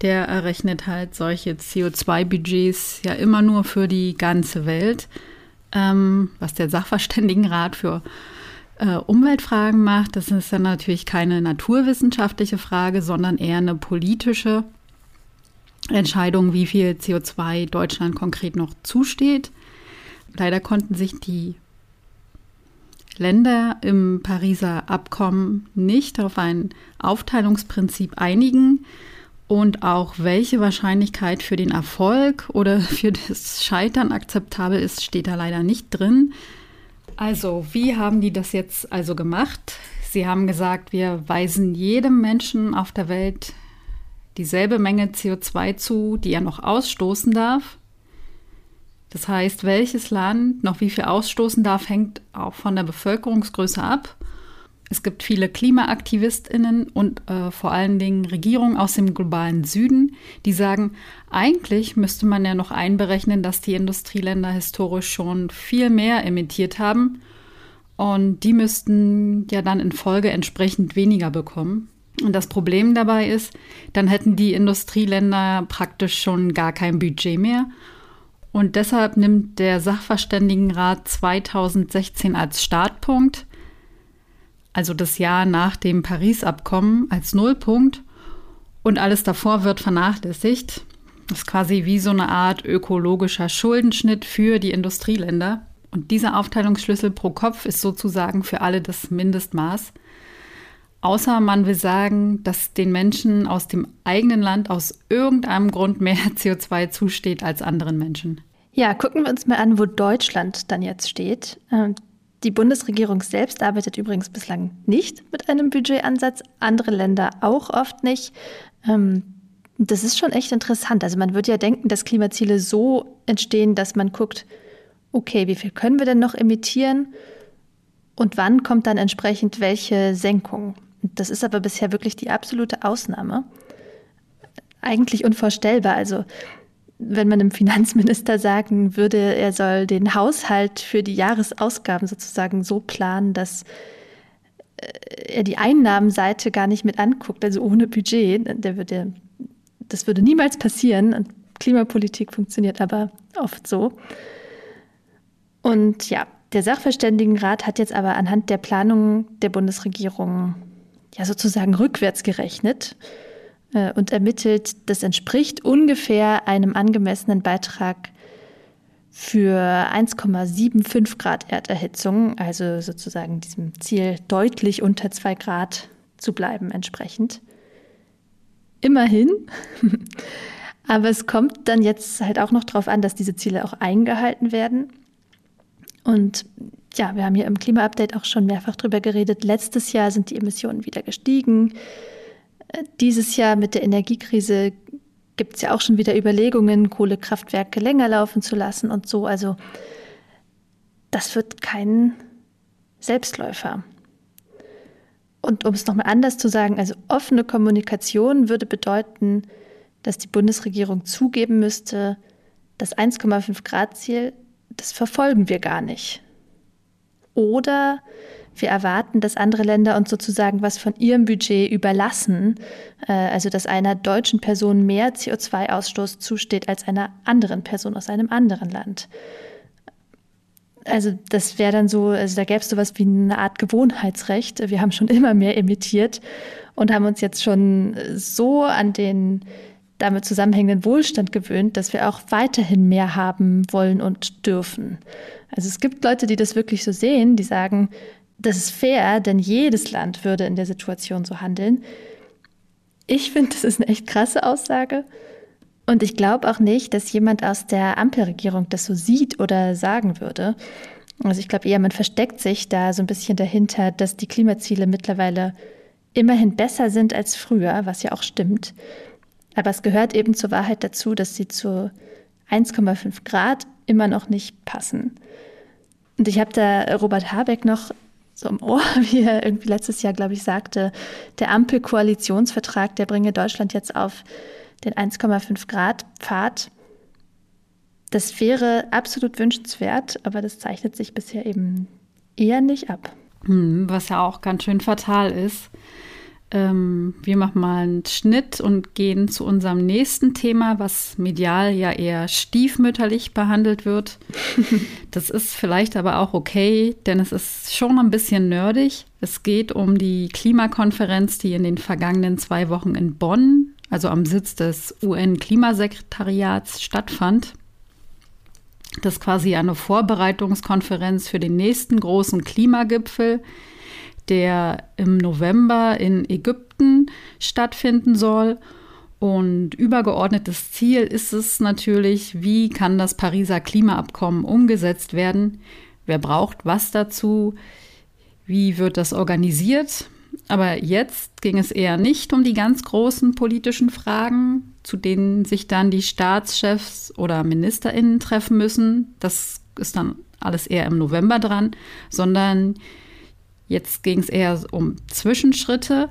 der 0.01 0.27
errechnet 0.29 0.87
halt 0.87 1.15
solche 1.15 1.53
CO2-Budgets 1.53 3.03
ja 3.05 3.13
immer 3.13 3.43
nur 3.43 3.65
für 3.65 3.89
die 3.89 4.15
ganze 4.17 4.67
Welt. 4.67 5.09
Ähm, 5.73 6.31
was 6.39 6.55
der 6.55 6.71
Sachverständigenrat 6.71 7.77
für 7.77 8.03
äh, 8.79 8.97
Umweltfragen 8.97 9.83
macht, 9.83 10.17
das 10.17 10.31
ist 10.31 10.53
dann 10.53 10.63
natürlich 10.63 11.07
keine 11.07 11.43
naturwissenschaftliche 11.43 12.57
Frage, 12.57 13.03
sondern 13.03 13.37
eher 13.37 13.59
eine 13.59 13.75
politische 13.75 14.65
Entscheidung, 15.91 16.53
wie 16.53 16.67
viel 16.67 16.91
CO2 16.93 17.69
Deutschland 17.69 18.15
konkret 18.15 18.57
noch 18.57 18.73
zusteht. 18.83 19.51
Leider 20.37 20.61
konnten 20.61 20.95
sich 20.95 21.19
die 21.21 21.57
Länder 23.19 23.77
im 23.83 24.21
Pariser 24.23 24.89
Abkommen 24.91 25.69
nicht 25.75 26.21
auf 26.21 26.39
ein 26.39 26.71
Aufteilungsprinzip 26.99 28.15
einigen 28.17 28.85
und 29.49 29.83
auch 29.83 30.15
welche 30.19 30.61
Wahrscheinlichkeit 30.61 31.43
für 31.43 31.57
den 31.57 31.71
Erfolg 31.71 32.49
oder 32.53 32.81
für 32.81 33.13
das 33.13 33.65
Scheitern 33.65 34.13
akzeptabel 34.13 34.81
ist, 34.81 35.05
steht 35.05 35.27
da 35.27 35.35
leider 35.35 35.63
nicht 35.63 35.89
drin. 35.91 36.33
Also, 37.17 37.67
wie 37.73 37.97
haben 37.97 38.21
die 38.21 38.33
das 38.33 38.53
jetzt 38.53 38.93
also 38.93 39.15
gemacht? 39.15 39.79
Sie 40.11 40.27
haben 40.27 40.47
gesagt, 40.47 40.93
wir 40.93 41.23
weisen 41.27 41.75
jedem 41.75 42.21
Menschen 42.21 42.75
auf 42.75 42.93
der 42.93 43.09
Welt 43.09 43.55
dieselbe 44.37 44.79
Menge 44.79 45.07
CO2 45.07 45.77
zu, 45.77 46.17
die 46.19 46.33
er 46.33 46.41
noch 46.41 46.59
ausstoßen 46.63 47.33
darf. 47.33 47.79
Das 49.17 49.29
heißt, 49.29 49.65
welches 49.65 50.11
Land 50.11 50.63
noch 50.63 50.83
wie 50.83 50.91
viel 50.91 51.05
ausstoßen 51.05 51.63
darf, 51.63 51.89
hängt 51.89 52.21
auch 52.35 52.53
von 52.53 52.77
der 52.77 52.83
Bevölkerungsgröße 52.83 53.83
ab. 53.83 54.15
Es 54.91 55.03
gibt 55.03 55.23
viele 55.23 55.49
Klimaaktivistinnen 55.49 56.89
und 56.89 57.23
äh, 57.27 57.51
vor 57.51 57.73
allen 57.73 57.99
Dingen 57.99 58.27
Regierungen 58.27 58.77
aus 58.77 58.93
dem 58.93 59.15
globalen 59.15 59.65
Süden, 59.65 60.17
die 60.45 60.53
sagen, 60.53 60.93
eigentlich 61.31 61.97
müsste 61.97 62.27
man 62.27 62.45
ja 62.45 62.55
noch 62.55 62.71
einberechnen, 62.71 63.43
dass 63.43 63.63
die 63.63 63.73
Industrieländer 63.73 64.51
historisch 64.51 65.11
schon 65.11 65.49
viel 65.49 65.89
mehr 65.89 66.27
emittiert 66.27 66.79
haben 66.79 67.23
und 67.97 68.41
die 68.41 68.53
müssten 68.53 69.47
ja 69.51 69.63
dann 69.63 69.81
in 69.81 69.93
Folge 69.93 70.29
entsprechend 70.29 70.95
weniger 70.95 71.31
bekommen. 71.31 71.89
Und 72.23 72.35
das 72.35 72.49
Problem 72.49 72.95
dabei 72.95 73.31
ist, 73.31 73.55
dann 73.95 74.09
hätten 74.09 74.37
die 74.37 74.53
Industrieländer 74.53 75.65
praktisch 75.71 76.21
schon 76.21 76.53
gar 76.53 76.75
kein 76.75 76.99
Budget 76.99 77.39
mehr 77.39 77.65
und 78.57 78.75
deshalb 78.75 79.19
nimmt 79.19 79.59
der 79.59 79.83
Sachverständigenrat 79.83 81.07
2016 81.07 82.35
als 82.35 82.65
Startpunkt, 82.65 83.45
also 84.73 84.95
das 84.95 85.19
Jahr 85.19 85.45
nach 85.45 85.77
dem 85.77 86.03
Paris-Abkommen, 86.03 87.07
als 87.11 87.35
Nullpunkt. 87.35 88.03
Und 88.83 88.99
alles 88.99 89.25
davor 89.25 89.63
wird 89.63 89.81
vernachlässigt. 89.81 90.87
Das 91.29 91.41
ist 91.41 91.47
quasi 91.47 91.85
wie 91.85 91.99
so 91.99 92.09
eine 92.09 92.31
Art 92.31 92.65
ökologischer 92.65 93.51
Schuldenschnitt 93.51 94.25
für 94.25 94.59
die 94.59 94.71
Industrieländer. 94.71 95.67
Und 95.91 96.11
dieser 96.11 96.39
Aufteilungsschlüssel 96.39 97.11
pro 97.11 97.29
Kopf 97.29 97.67
ist 97.67 97.83
sozusagen 97.83 98.43
für 98.43 98.63
alle 98.63 98.81
das 98.81 99.11
Mindestmaß. 99.11 99.93
Außer 101.03 101.41
man 101.41 101.67
will 101.67 101.75
sagen, 101.75 102.43
dass 102.43 102.73
den 102.73 102.91
Menschen 102.91 103.47
aus 103.47 103.69
dem 103.69 103.87
eigenen 104.05 104.41
Land 104.41 104.71
aus 104.71 104.99
irgendeinem 105.11 105.71
Grund 105.71 106.01
mehr 106.01 106.17
CO2 106.37 106.89
zusteht 106.89 107.43
als 107.43 107.61
anderen 107.61 107.99
Menschen. 107.99 108.41
Ja, 108.77 108.93
gucken 108.93 109.25
wir 109.25 109.31
uns 109.31 109.47
mal 109.47 109.57
an, 109.57 109.79
wo 109.79 109.87
Deutschland 109.87 110.71
dann 110.71 110.83
jetzt 110.83 111.09
steht. 111.09 111.59
Ähm, 111.73 111.95
die 112.45 112.51
Bundesregierung 112.51 113.23
selbst 113.23 113.63
arbeitet 113.63 113.97
übrigens 113.97 114.29
bislang 114.29 114.71
nicht 114.85 115.25
mit 115.33 115.49
einem 115.49 115.71
Budgetansatz, 115.71 116.43
andere 116.61 116.91
Länder 116.91 117.31
auch 117.41 117.71
oft 117.71 118.05
nicht. 118.05 118.35
Ähm, 118.87 119.23
das 119.79 120.05
ist 120.05 120.19
schon 120.19 120.31
echt 120.31 120.53
interessant. 120.53 121.03
Also 121.05 121.17
man 121.17 121.33
würde 121.33 121.53
ja 121.53 121.57
denken, 121.57 121.89
dass 121.89 122.05
Klimaziele 122.05 122.59
so 122.59 123.17
entstehen, 123.25 123.75
dass 123.75 123.97
man 123.97 124.13
guckt, 124.13 124.45
okay, 125.11 125.47
wie 125.47 125.55
viel 125.55 125.71
können 125.71 125.99
wir 125.99 126.05
denn 126.05 126.19
noch 126.19 126.35
emittieren 126.35 127.15
und 128.15 128.37
wann 128.37 128.63
kommt 128.63 128.87
dann 128.87 128.99
entsprechend 128.99 129.59
welche 129.59 130.15
Senkung. 130.15 130.75
Das 131.01 131.31
ist 131.31 131.45
aber 131.45 131.61
bisher 131.61 131.93
wirklich 131.93 132.15
die 132.15 132.29
absolute 132.29 132.85
Ausnahme. 132.85 133.45
Eigentlich 134.83 135.25
unvorstellbar. 135.25 135.95
Also 135.95 136.27
wenn 136.99 137.29
man 137.29 137.39
dem 137.39 137.51
Finanzminister 137.51 138.39
sagen 138.39 138.97
würde, 138.97 139.19
er 139.19 139.53
soll 139.53 139.87
den 139.87 140.15
Haushalt 140.15 140.81
für 140.81 141.03
die 141.03 141.15
Jahresausgaben 141.15 142.09
sozusagen 142.09 142.65
so 142.65 142.81
planen, 142.81 143.35
dass 143.35 143.65
äh, 144.77 145.37
er 145.37 145.43
die 145.43 145.59
Einnahmenseite 145.59 146.51
gar 146.51 146.67
nicht 146.67 146.85
mit 146.85 146.99
anguckt, 146.99 147.45
also 147.45 147.61
ohne 147.61 147.87
Budget, 147.87 148.65
der 148.65 148.77
würde, 148.77 149.13
das 149.81 150.07
würde 150.07 150.23
niemals 150.23 150.57
passieren. 150.57 151.13
Und 151.13 151.29
Klimapolitik 151.59 152.33
funktioniert 152.33 152.81
aber 152.81 153.11
oft 153.37 153.67
so. 153.67 153.93
Und 155.63 156.09
ja, 156.11 156.27
der 156.53 156.63
Sachverständigenrat 156.63 157.67
hat 157.67 157.79
jetzt 157.79 157.93
aber 157.93 158.17
anhand 158.17 158.49
der 158.51 158.59
Planung 158.59 159.27
der 159.41 159.49
Bundesregierung 159.49 160.55
ja 161.17 161.25
sozusagen 161.25 161.75
rückwärts 161.75 162.23
gerechnet 162.23 162.97
und 163.73 164.13
ermittelt, 164.13 164.89
das 164.89 165.03
entspricht 165.03 165.65
ungefähr 165.65 166.49
einem 166.49 166.75
angemessenen 166.75 167.43
Beitrag 167.43 168.11
für 169.11 169.59
1,75 169.59 171.19
Grad 171.19 171.51
Erderhitzung, 171.51 172.39
also 172.39 172.81
sozusagen 172.81 173.41
diesem 173.41 173.73
Ziel 173.81 174.17
deutlich 174.29 174.83
unter 174.83 175.11
2 175.11 175.35
Grad 175.37 175.89
zu 176.19 176.33
bleiben 176.33 176.71
entsprechend. 176.71 177.41
Immerhin. 178.83 179.31
Aber 180.87 181.09
es 181.09 181.27
kommt 181.27 181.67
dann 181.67 181.83
jetzt 181.83 182.21
halt 182.21 182.39
auch 182.39 182.53
noch 182.53 182.65
darauf 182.65 182.89
an, 182.89 183.03
dass 183.03 183.15
diese 183.15 183.35
Ziele 183.35 183.65
auch 183.65 183.73
eingehalten 183.75 184.53
werden. 184.53 184.93
Und 186.05 186.45
ja, 186.95 187.17
wir 187.17 187.25
haben 187.25 187.35
hier 187.35 187.47
im 187.47 187.59
Klima-Update 187.59 188.15
auch 188.17 188.25
schon 188.25 188.47
mehrfach 188.47 188.77
drüber 188.77 189.01
geredet. 189.01 189.45
Letztes 189.45 189.93
Jahr 189.93 190.11
sind 190.11 190.31
die 190.31 190.37
Emissionen 190.37 190.85
wieder 190.85 191.03
gestiegen. 191.03 191.73
Dieses 193.01 193.37
Jahr 193.37 193.57
mit 193.57 193.75
der 193.75 193.83
Energiekrise 193.83 194.73
gibt 195.37 195.57
es 195.57 195.63
ja 195.63 195.75
auch 195.75 195.81
schon 195.81 195.99
wieder 195.99 196.17
Überlegungen, 196.17 196.91
Kohlekraftwerke 196.91 197.81
länger 197.81 198.09
laufen 198.09 198.43
zu 198.43 198.57
lassen 198.57 198.91
und 198.91 199.09
so. 199.09 199.27
Also 199.27 199.57
das 201.11 201.35
wird 201.35 201.61
kein 201.63 202.15
Selbstläufer. 203.01 203.85
Und 205.41 205.65
um 205.65 205.75
es 205.75 205.87
nochmal 205.87 206.07
anders 206.07 206.39
zu 206.39 206.49
sagen, 206.49 206.79
also 206.79 206.95
offene 207.09 207.45
Kommunikation 207.45 208.49
würde 208.49 208.67
bedeuten, 208.67 209.43
dass 210.03 210.19
die 210.19 210.27
Bundesregierung 210.27 211.05
zugeben 211.05 211.59
müsste, 211.59 212.17
das 212.79 212.97
1,5 212.97 213.63
Grad 213.63 213.97
Ziel, 213.97 214.33
das 214.71 214.93
verfolgen 214.93 215.49
wir 215.49 215.59
gar 215.59 215.81
nicht. 215.81 216.23
Oder 217.35 218.01
wir 218.63 218.69
erwarten, 218.69 219.21
dass 219.21 219.37
andere 219.37 219.63
Länder 219.63 219.97
uns 219.97 220.11
sozusagen 220.11 220.63
was 220.63 220.79
von 220.79 220.95
ihrem 220.97 221.25
Budget 221.25 221.71
überlassen, 221.71 222.57
äh, 223.07 223.13
also 223.13 223.49
dass 223.49 223.67
einer 223.67 223.95
deutschen 223.95 224.41
Person 224.41 224.85
mehr 224.87 225.15
CO2-Ausstoß 225.15 226.19
zusteht 226.19 226.69
als 226.69 226.87
einer 226.87 227.11
anderen 227.25 227.63
Person 227.63 227.97
aus 227.97 228.09
einem 228.09 228.31
anderen 228.31 228.71
Land. 228.71 229.09
Also 230.85 231.19
das 231.31 231.59
wäre 231.59 231.73
dann 231.73 231.89
so, 231.89 232.09
also 232.09 232.37
da 232.37 232.45
gäbe 232.45 232.61
es 232.61 232.69
sowas 232.69 232.93
wie 232.97 233.03
eine 233.03 233.39
Art 233.39 233.59
Gewohnheitsrecht. 233.59 234.71
Wir 234.71 234.81
haben 234.81 234.93
schon 234.93 235.09
immer 235.09 235.35
mehr 235.35 235.57
emittiert 235.57 236.21
und 236.75 236.93
haben 236.93 237.07
uns 237.07 237.21
jetzt 237.21 237.43
schon 237.43 237.97
so 238.15 238.63
an 238.63 238.93
den 238.93 239.41
damit 239.99 240.25
zusammenhängenden 240.25 240.85
Wohlstand 240.85 241.33
gewöhnt, 241.33 241.77
dass 241.77 241.93
wir 241.93 242.09
auch 242.09 242.21
weiterhin 242.29 242.89
mehr 242.89 243.17
haben 243.17 243.63
wollen 243.71 244.03
und 244.03 244.47
dürfen. 244.47 244.99
Also 245.55 245.69
es 245.69 245.81
gibt 245.81 246.05
Leute, 246.05 246.27
die 246.27 246.37
das 246.37 246.55
wirklich 246.55 246.85
so 246.85 246.93
sehen, 246.93 247.37
die 247.37 247.43
sagen, 247.43 247.89
das 248.39 248.57
ist 248.57 248.71
fair, 248.71 249.21
denn 249.21 249.39
jedes 249.39 249.91
Land 249.91 250.25
würde 250.25 250.45
in 250.45 250.57
der 250.57 250.67
Situation 250.67 251.25
so 251.25 251.41
handeln. 251.41 251.83
Ich 253.07 253.31
finde, 253.33 253.51
das 253.51 253.65
ist 253.65 253.81
eine 253.81 253.89
echt 253.89 254.07
krasse 254.07 254.43
Aussage. 254.43 255.05
Und 255.87 256.03
ich 256.03 256.17
glaube 256.17 256.51
auch 256.51 256.59
nicht, 256.59 256.93
dass 256.95 257.13
jemand 257.13 257.45
aus 257.45 257.67
der 257.67 257.99
Ampelregierung 257.99 258.69
das 258.69 258.85
so 258.85 258.95
sieht 258.95 259.39
oder 259.39 259.77
sagen 259.77 260.21
würde. 260.21 260.57
Also 261.23 261.41
ich 261.41 261.49
glaube 261.49 261.69
eher, 261.69 261.79
man 261.79 261.93
versteckt 261.93 262.41
sich 262.41 262.69
da 262.69 262.93
so 262.93 263.03
ein 263.03 263.07
bisschen 263.07 263.37
dahinter, 263.37 263.93
dass 263.93 264.17
die 264.17 264.27
Klimaziele 264.27 264.87
mittlerweile 264.87 265.55
immerhin 266.13 266.57
besser 266.57 266.91
sind 266.91 267.15
als 267.15 267.37
früher, 267.37 267.83
was 267.85 268.03
ja 268.03 268.13
auch 268.13 268.23
stimmt. 268.23 268.75
Aber 269.55 269.71
es 269.71 269.83
gehört 269.83 270.15
eben 270.15 270.35
zur 270.35 270.51
Wahrheit 270.51 270.83
dazu, 270.83 271.15
dass 271.15 271.37
sie 271.37 271.49
zu 271.49 271.91
1,5 272.51 273.25
Grad 273.25 273.67
immer 273.87 274.09
noch 274.09 274.29
nicht 274.29 274.65
passen. 274.65 275.15
Und 276.19 276.29
ich 276.29 276.41
habe 276.41 276.53
da 276.53 276.97
Robert 276.97 277.33
Habeck 277.33 277.65
noch 277.65 277.93
so 278.37 278.49
im 278.49 278.63
Ohr, 278.63 278.83
wie 279.11 279.23
er 279.23 279.45
irgendwie 279.45 279.69
letztes 279.69 280.03
Jahr, 280.03 280.13
glaube 280.13 280.35
ich, 280.35 280.43
sagte, 280.43 280.93
der 281.41 281.51
Ampel-Koalitionsvertrag, 281.51 282.95
der 282.95 283.07
bringe 283.07 283.33
Deutschland 283.33 283.73
jetzt 283.73 283.97
auf 283.97 284.23
den 284.85 284.93
1,5 284.93 285.67
Grad 285.67 286.07
Pfad. 286.21 286.71
Das 288.11 288.39
wäre 288.41 288.85
absolut 288.93 289.39
wünschenswert, 289.39 290.21
aber 290.25 290.43
das 290.43 290.59
zeichnet 290.59 290.95
sich 290.95 291.15
bisher 291.15 291.47
eben 291.47 291.89
eher 292.37 292.61
nicht 292.61 292.91
ab. 292.91 293.11
Hm, 293.47 293.89
was 293.89 294.11
ja 294.11 294.25
auch 294.25 294.43
ganz 294.43 294.65
schön 294.65 294.81
fatal 294.81 295.33
ist. 295.33 295.71
Ähm, 296.57 297.13
wir 297.23 297.37
machen 297.37 297.61
mal 297.61 297.83
einen 297.83 298.07
Schnitt 298.07 298.63
und 298.63 298.95
gehen 298.95 299.29
zu 299.29 299.45
unserem 299.45 299.85
nächsten 299.85 300.33
Thema, 300.33 300.79
was 300.79 301.19
medial 301.19 301.75
ja 301.75 301.93
eher 301.93 302.29
stiefmütterlich 302.29 303.35
behandelt 303.35 303.85
wird. 303.85 304.19
das 305.11 305.29
ist 305.29 305.55
vielleicht 305.55 305.97
aber 305.97 306.19
auch 306.19 306.33
okay, 306.33 306.97
denn 307.05 307.21
es 307.21 307.33
ist 307.33 307.77
schon 307.77 307.99
ein 307.99 308.09
bisschen 308.09 308.49
nerdig. 308.49 309.05
Es 309.21 309.43
geht 309.43 309.71
um 309.71 309.99
die 309.99 310.31
Klimakonferenz, 310.31 311.37
die 311.37 311.53
in 311.53 311.63
den 311.63 311.77
vergangenen 311.77 312.39
zwei 312.39 312.71
Wochen 312.71 312.95
in 312.95 313.17
Bonn, 313.17 313.75
also 313.91 314.09
am 314.09 314.25
Sitz 314.25 314.55
des 314.55 314.97
UN-Klimasekretariats, 315.03 316.81
stattfand. 316.83 317.53
Das 319.03 319.15
ist 319.15 319.21
quasi 319.21 319.57
eine 319.57 319.75
Vorbereitungskonferenz 319.75 321.29
für 321.29 321.39
den 321.39 321.57
nächsten 321.57 322.01
großen 322.01 322.45
Klimagipfel 322.45 323.43
der 324.29 324.85
im 324.97 325.19
November 325.19 325.99
in 326.01 326.29
Ägypten 326.29 327.11
stattfinden 327.39 328.15
soll. 328.15 328.59
Und 329.19 329.75
übergeordnetes 329.75 330.73
Ziel 330.73 331.03
ist 331.03 331.33
es 331.33 331.61
natürlich, 331.61 332.43
wie 332.43 332.69
kann 332.69 332.99
das 332.99 333.17
Pariser 333.17 333.61
Klimaabkommen 333.61 334.45
umgesetzt 334.45 335.15
werden? 335.15 335.61
Wer 336.05 336.19
braucht 336.19 336.65
was 336.65 336.91
dazu? 336.91 337.55
Wie 338.45 338.79
wird 338.79 338.97
das 338.97 339.13
organisiert? 339.13 340.09
Aber 340.49 340.83
jetzt 340.83 341.43
ging 341.43 341.59
es 341.59 341.73
eher 341.73 341.97
nicht 341.97 342.33
um 342.33 342.45
die 342.45 342.55
ganz 342.55 342.85
großen 342.85 343.35
politischen 343.35 343.91
Fragen, 343.91 344.75
zu 344.83 344.97
denen 344.97 345.45
sich 345.45 345.67
dann 345.67 345.91
die 345.91 346.03
Staatschefs 346.03 347.13
oder 347.17 347.43
Ministerinnen 347.43 348.21
treffen 348.21 348.57
müssen. 348.57 349.15
Das 349.19 349.63
ist 349.79 349.97
dann 349.97 350.17
alles 350.39 350.67
eher 350.67 350.87
im 350.87 350.99
November 350.99 351.39
dran, 351.39 351.73
sondern 352.11 352.75
Jetzt 353.69 354.03
ging 354.03 354.21
es 354.21 354.29
eher 354.29 354.61
um 354.71 354.97
Zwischenschritte 355.09 356.09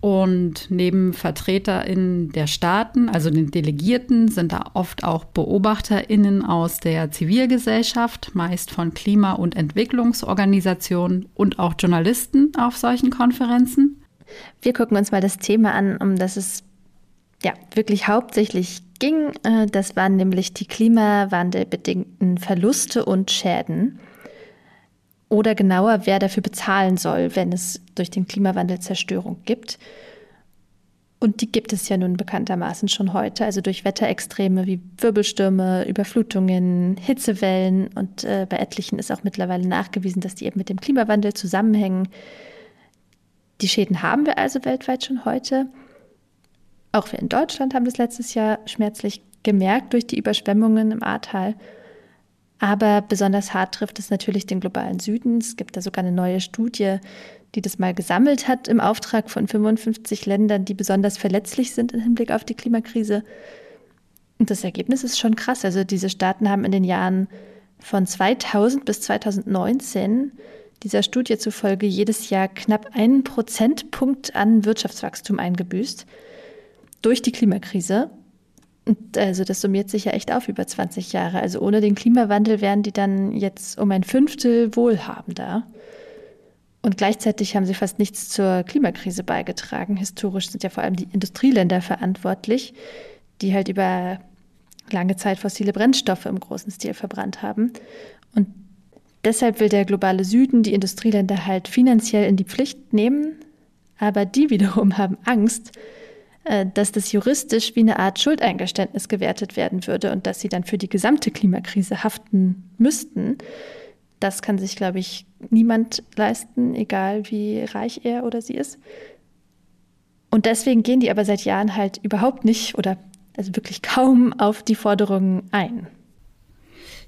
und 0.00 0.66
neben 0.70 1.14
VertreterInnen 1.14 2.30
der 2.30 2.46
Staaten, 2.46 3.08
also 3.08 3.30
den 3.30 3.50
Delegierten, 3.50 4.28
sind 4.28 4.52
da 4.52 4.70
oft 4.74 5.04
auch 5.04 5.24
BeobachterInnen 5.24 6.44
aus 6.44 6.78
der 6.78 7.10
Zivilgesellschaft, 7.10 8.34
meist 8.34 8.70
von 8.70 8.94
Klima- 8.94 9.32
und 9.32 9.56
Entwicklungsorganisationen 9.56 11.28
und 11.34 11.58
auch 11.58 11.74
Journalisten 11.78 12.52
auf 12.58 12.76
solchen 12.76 13.10
Konferenzen. 13.10 14.02
Wir 14.62 14.72
gucken 14.72 14.96
uns 14.96 15.12
mal 15.12 15.20
das 15.20 15.38
Thema 15.38 15.72
an, 15.72 15.96
um 15.96 16.16
das 16.16 16.36
es 16.36 16.62
ja 17.42 17.54
wirklich 17.74 18.06
hauptsächlich 18.06 18.82
ging. 18.98 19.32
Äh, 19.42 19.66
das 19.66 19.96
waren 19.96 20.16
nämlich 20.16 20.52
die 20.54 20.66
klimawandelbedingten 20.66 22.38
Verluste 22.38 23.04
und 23.04 23.30
Schäden. 23.30 23.98
Oder 25.28 25.54
genauer, 25.54 26.06
wer 26.06 26.18
dafür 26.18 26.42
bezahlen 26.42 26.96
soll, 26.96 27.34
wenn 27.34 27.52
es 27.52 27.80
durch 27.94 28.10
den 28.10 28.28
Klimawandel 28.28 28.78
Zerstörung 28.78 29.42
gibt. 29.44 29.78
Und 31.18 31.40
die 31.40 31.50
gibt 31.50 31.72
es 31.72 31.88
ja 31.88 31.96
nun 31.96 32.16
bekanntermaßen 32.16 32.88
schon 32.88 33.12
heute, 33.12 33.44
also 33.44 33.60
durch 33.60 33.84
Wetterextreme 33.84 34.66
wie 34.66 34.80
Wirbelstürme, 34.98 35.88
Überflutungen, 35.88 36.96
Hitzewellen. 36.98 37.88
Und 37.94 38.22
äh, 38.22 38.46
bei 38.48 38.58
etlichen 38.58 38.98
ist 38.98 39.10
auch 39.10 39.24
mittlerweile 39.24 39.66
nachgewiesen, 39.66 40.20
dass 40.20 40.34
die 40.34 40.44
eben 40.44 40.58
mit 40.58 40.68
dem 40.68 40.80
Klimawandel 40.80 41.32
zusammenhängen. 41.32 42.08
Die 43.62 43.68
Schäden 43.68 44.02
haben 44.02 44.26
wir 44.26 44.38
also 44.38 44.64
weltweit 44.64 45.04
schon 45.04 45.24
heute. 45.24 45.66
Auch 46.92 47.10
wir 47.10 47.18
in 47.18 47.28
Deutschland 47.28 47.74
haben 47.74 47.86
das 47.86 47.98
letztes 47.98 48.34
Jahr 48.34 48.58
schmerzlich 48.66 49.22
gemerkt 49.42 49.94
durch 49.94 50.06
die 50.06 50.18
Überschwemmungen 50.18 50.90
im 50.90 51.02
Ahrtal. 51.02 51.54
Aber 52.58 53.02
besonders 53.02 53.52
hart 53.52 53.74
trifft 53.74 53.98
es 53.98 54.10
natürlich 54.10 54.46
den 54.46 54.60
globalen 54.60 54.98
Süden. 54.98 55.38
Es 55.38 55.56
gibt 55.56 55.76
da 55.76 55.82
sogar 55.82 56.04
eine 56.04 56.14
neue 56.14 56.40
Studie, 56.40 56.98
die 57.54 57.60
das 57.60 57.78
mal 57.78 57.94
gesammelt 57.94 58.48
hat 58.48 58.68
im 58.68 58.80
Auftrag 58.80 59.30
von 59.30 59.46
55 59.46 60.26
Ländern, 60.26 60.64
die 60.64 60.74
besonders 60.74 61.18
verletzlich 61.18 61.72
sind 61.72 61.92
im 61.92 62.00
Hinblick 62.00 62.30
auf 62.30 62.44
die 62.44 62.54
Klimakrise. 62.54 63.24
Und 64.38 64.50
das 64.50 64.64
Ergebnis 64.64 65.04
ist 65.04 65.18
schon 65.18 65.36
krass. 65.36 65.64
Also 65.64 65.84
diese 65.84 66.10
Staaten 66.10 66.48
haben 66.48 66.64
in 66.64 66.72
den 66.72 66.84
Jahren 66.84 67.28
von 67.78 68.06
2000 68.06 68.84
bis 68.84 69.02
2019 69.02 70.32
dieser 70.82 71.02
Studie 71.02 71.38
zufolge 71.38 71.86
jedes 71.86 72.30
Jahr 72.30 72.48
knapp 72.48 72.90
einen 72.92 73.24
Prozentpunkt 73.24 74.34
an 74.34 74.64
Wirtschaftswachstum 74.64 75.38
eingebüßt 75.38 76.06
durch 77.02 77.22
die 77.22 77.32
Klimakrise. 77.32 78.10
Und 78.86 79.18
also 79.18 79.42
das 79.42 79.60
summiert 79.60 79.90
sich 79.90 80.04
ja 80.04 80.12
echt 80.12 80.32
auf 80.32 80.48
über 80.48 80.66
20 80.66 81.12
Jahre. 81.12 81.40
Also 81.40 81.60
ohne 81.60 81.80
den 81.80 81.96
Klimawandel 81.96 82.60
wären 82.60 82.82
die 82.82 82.92
dann 82.92 83.32
jetzt 83.32 83.78
um 83.78 83.90
ein 83.90 84.04
Fünftel 84.04 84.74
wohlhabender. 84.76 85.64
Und 86.82 86.96
gleichzeitig 86.96 87.56
haben 87.56 87.66
sie 87.66 87.74
fast 87.74 87.98
nichts 87.98 88.28
zur 88.28 88.62
Klimakrise 88.62 89.24
beigetragen. 89.24 89.96
Historisch 89.96 90.50
sind 90.50 90.62
ja 90.62 90.70
vor 90.70 90.84
allem 90.84 90.94
die 90.94 91.08
Industrieländer 91.12 91.82
verantwortlich, 91.82 92.74
die 93.40 93.52
halt 93.52 93.68
über 93.68 94.20
lange 94.92 95.16
Zeit 95.16 95.40
fossile 95.40 95.72
Brennstoffe 95.72 96.26
im 96.26 96.38
großen 96.38 96.70
Stil 96.70 96.94
verbrannt 96.94 97.42
haben. 97.42 97.72
Und 98.36 98.46
deshalb 99.24 99.58
will 99.58 99.68
der 99.68 99.84
globale 99.84 100.24
Süden 100.24 100.62
die 100.62 100.74
Industrieländer 100.74 101.44
halt 101.44 101.66
finanziell 101.66 102.28
in 102.28 102.36
die 102.36 102.44
Pflicht 102.44 102.92
nehmen. 102.92 103.32
Aber 103.98 104.24
die 104.24 104.48
wiederum 104.50 104.96
haben 104.96 105.18
Angst, 105.24 105.72
dass 106.74 106.92
das 106.92 107.10
juristisch 107.10 107.74
wie 107.74 107.80
eine 107.80 107.98
Art 107.98 108.20
Schuldeingeständnis 108.20 109.08
gewertet 109.08 109.56
werden 109.56 109.86
würde 109.86 110.12
und 110.12 110.26
dass 110.26 110.40
sie 110.40 110.48
dann 110.48 110.64
für 110.64 110.78
die 110.78 110.88
gesamte 110.88 111.30
Klimakrise 111.30 112.04
haften 112.04 112.70
müssten. 112.78 113.38
Das 114.20 114.42
kann 114.42 114.58
sich, 114.58 114.76
glaube 114.76 114.98
ich, 114.98 115.26
niemand 115.50 116.02
leisten, 116.14 116.74
egal 116.74 117.30
wie 117.30 117.64
reich 117.64 118.02
er 118.04 118.24
oder 118.24 118.40
sie 118.40 118.54
ist. 118.54 118.78
Und 120.30 120.46
deswegen 120.46 120.82
gehen 120.82 121.00
die 121.00 121.10
aber 121.10 121.24
seit 121.24 121.44
Jahren 121.44 121.76
halt 121.76 121.98
überhaupt 122.02 122.44
nicht 122.44 122.78
oder 122.78 122.96
also 123.36 123.54
wirklich 123.54 123.82
kaum 123.82 124.32
auf 124.38 124.62
die 124.62 124.74
Forderungen 124.74 125.44
ein. 125.50 125.88